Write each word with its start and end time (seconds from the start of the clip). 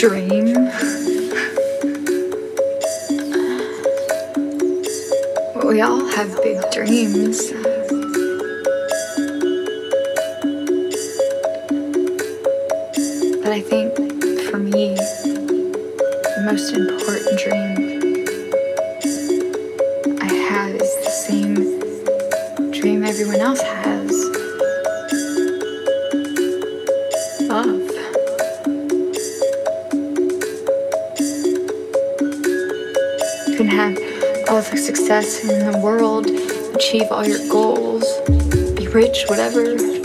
dream. 0.00 0.46
We 5.66 5.82
all 5.82 6.06
have 6.06 6.42
big 6.42 6.58
dreams. 6.72 7.59
world, 35.78 36.26
achieve 36.74 37.10
all 37.10 37.26
your 37.26 37.46
goals, 37.48 38.04
be 38.76 38.88
rich, 38.88 39.24
whatever. 39.28 39.99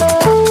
Oh. 0.00 0.43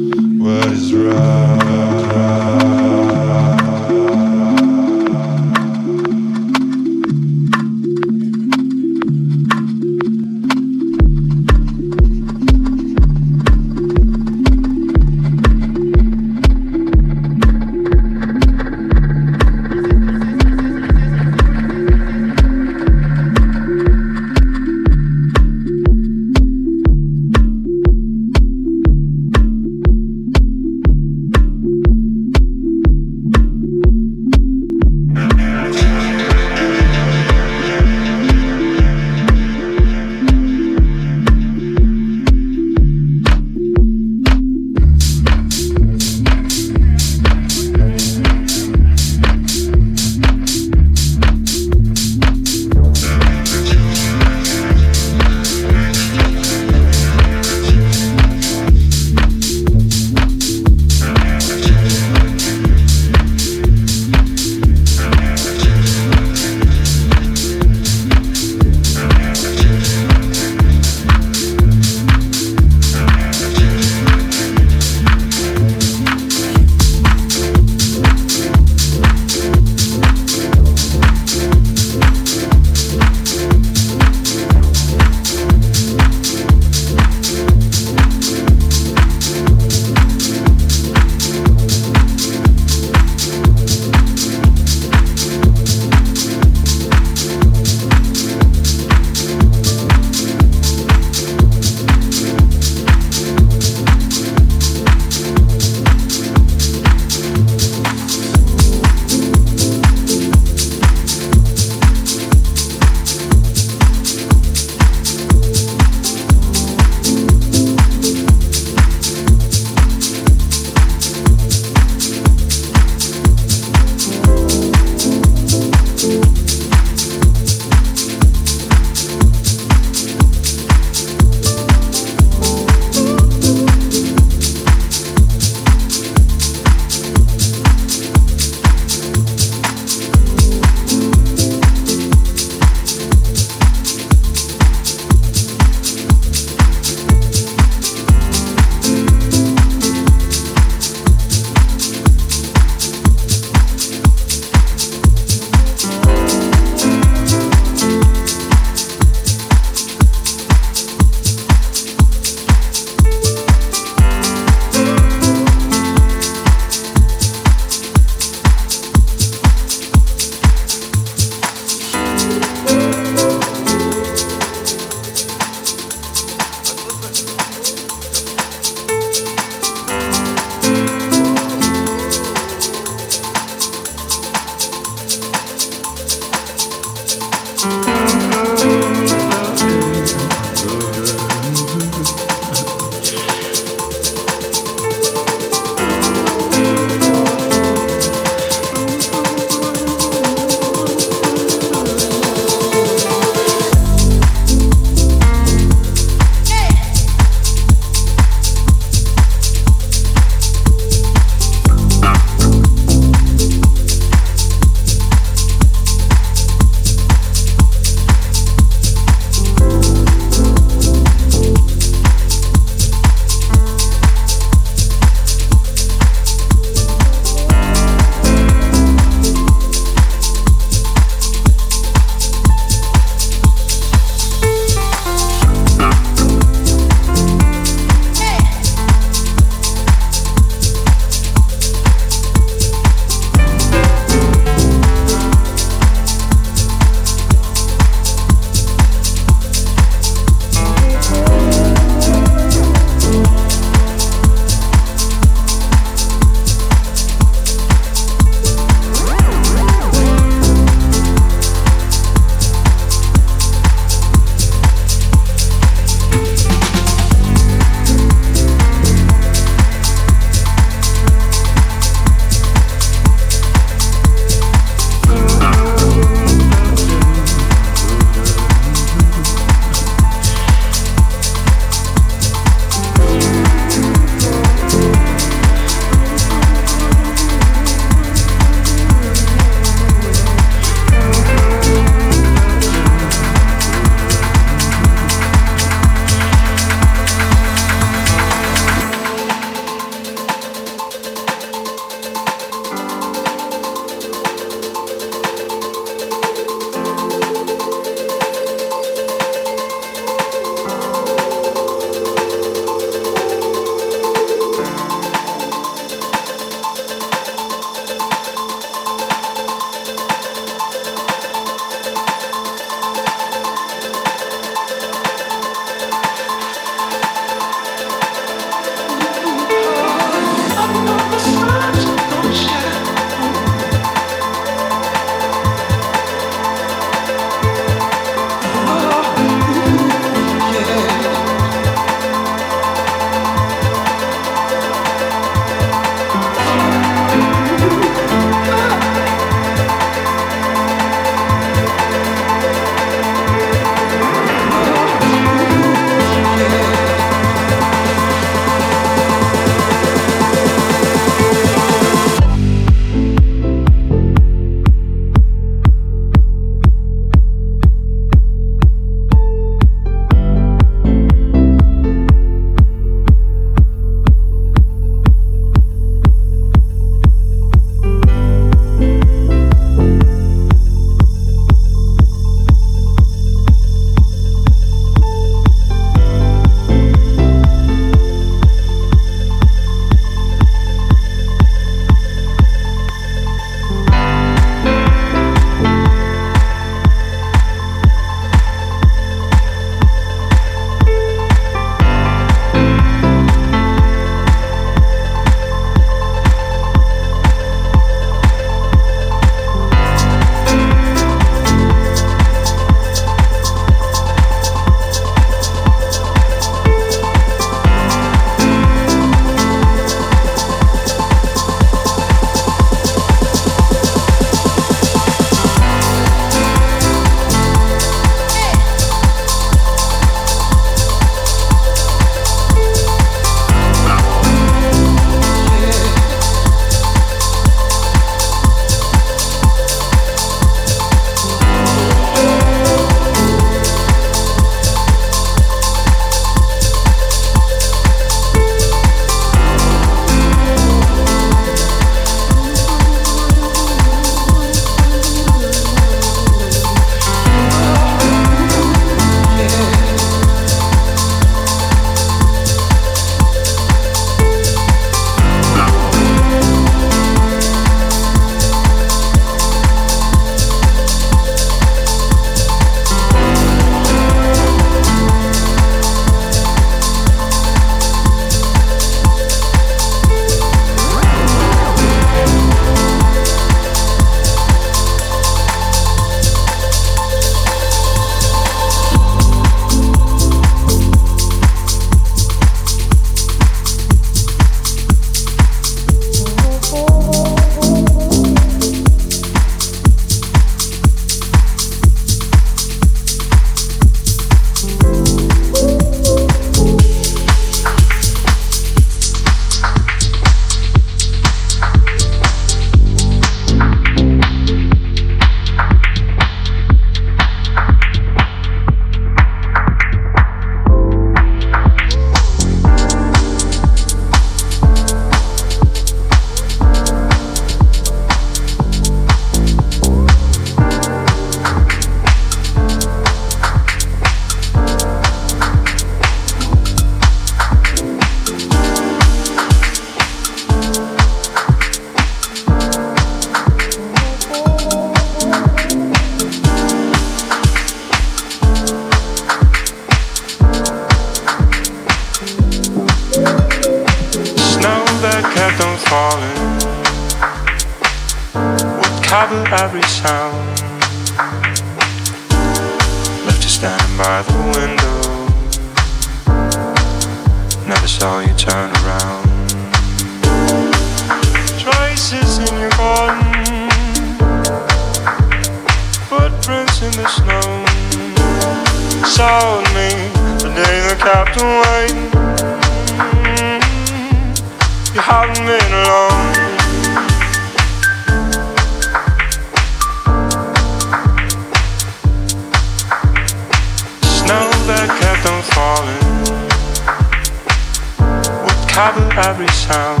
cover 598.78 599.12
every 599.28 599.48
sound. 599.48 600.00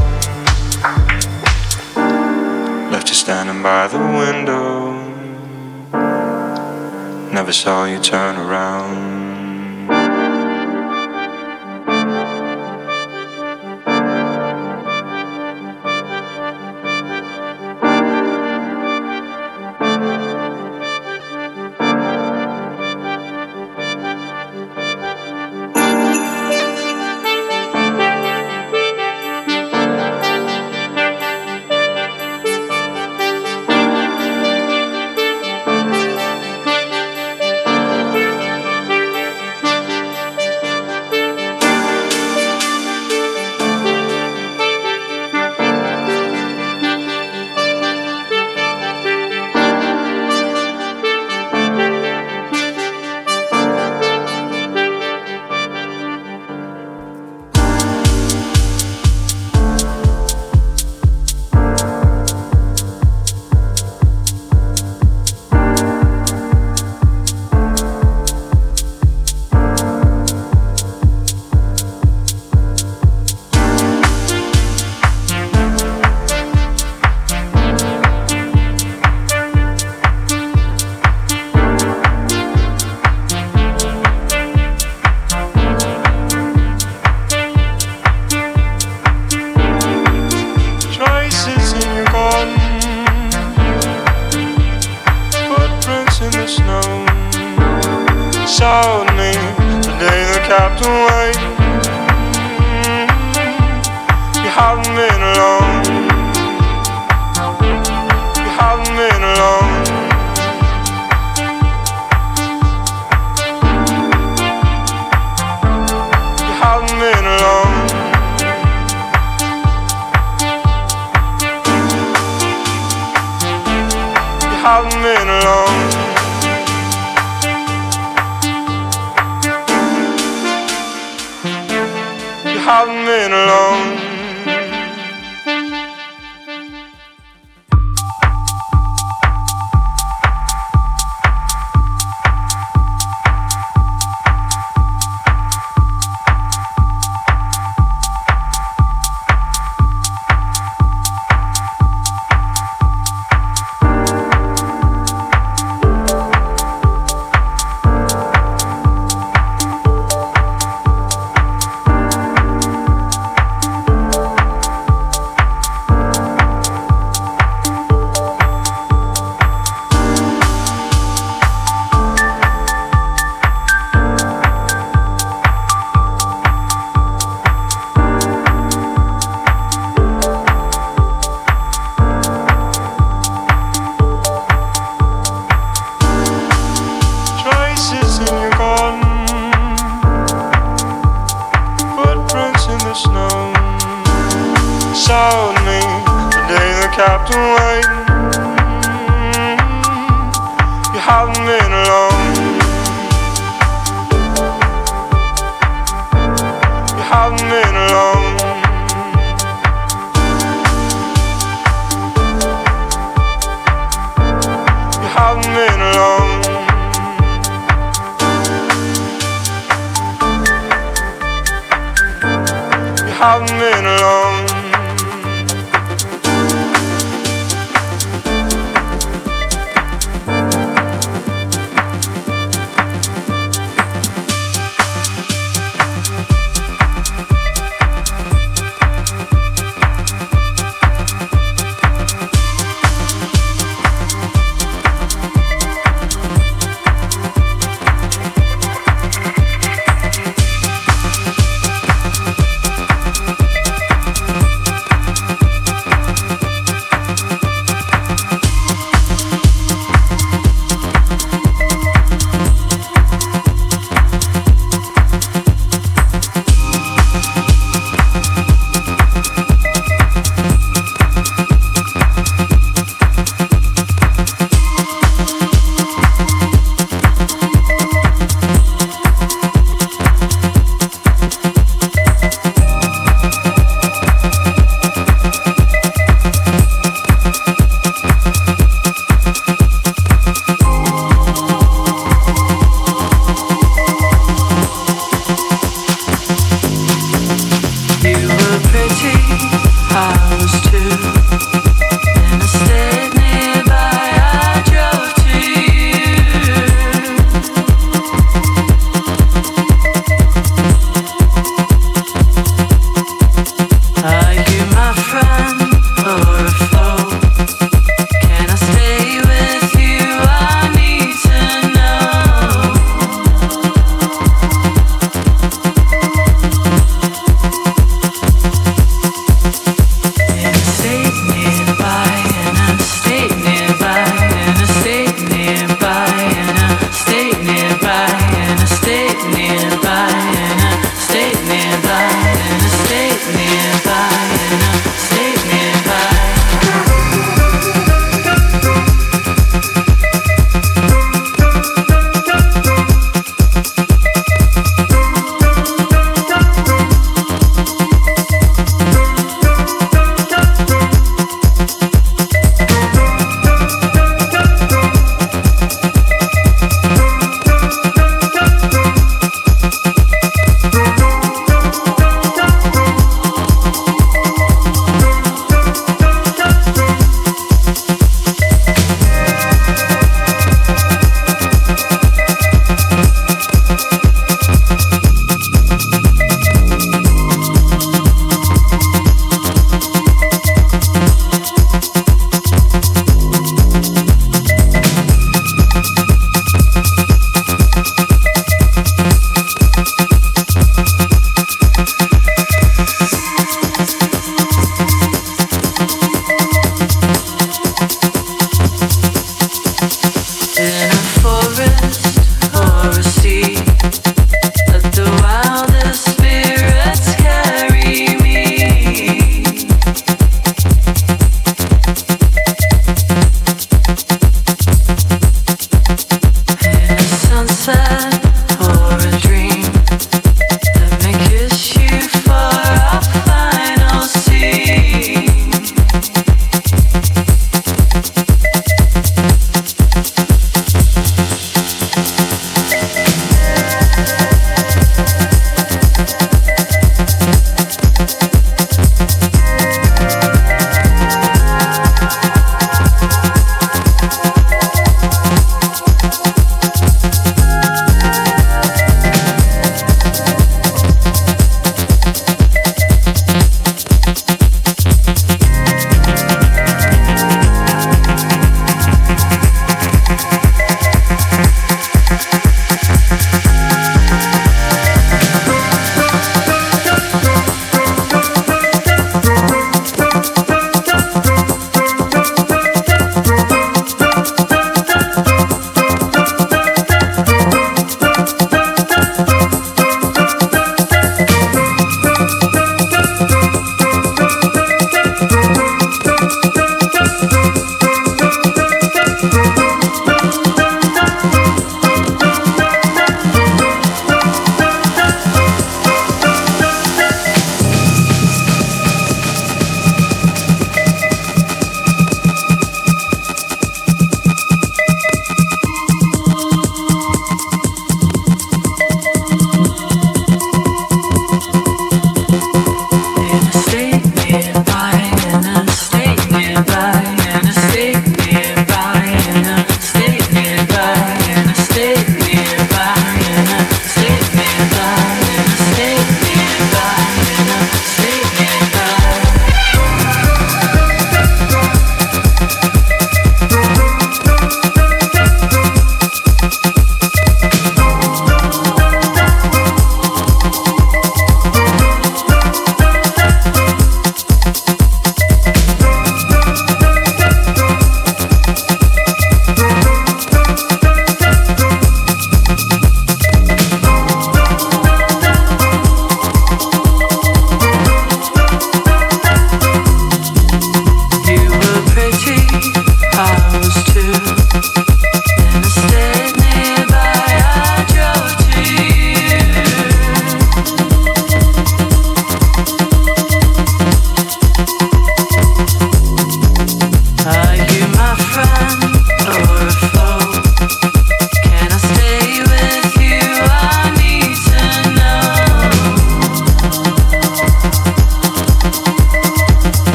Left 2.92 3.08
you 3.08 3.14
standing 3.14 3.60
by 3.60 3.88
the 3.88 3.98
window. 3.98 4.92
Never 7.32 7.52
saw 7.52 7.86
you 7.86 7.98
turn 7.98 8.36
around. 8.36 9.07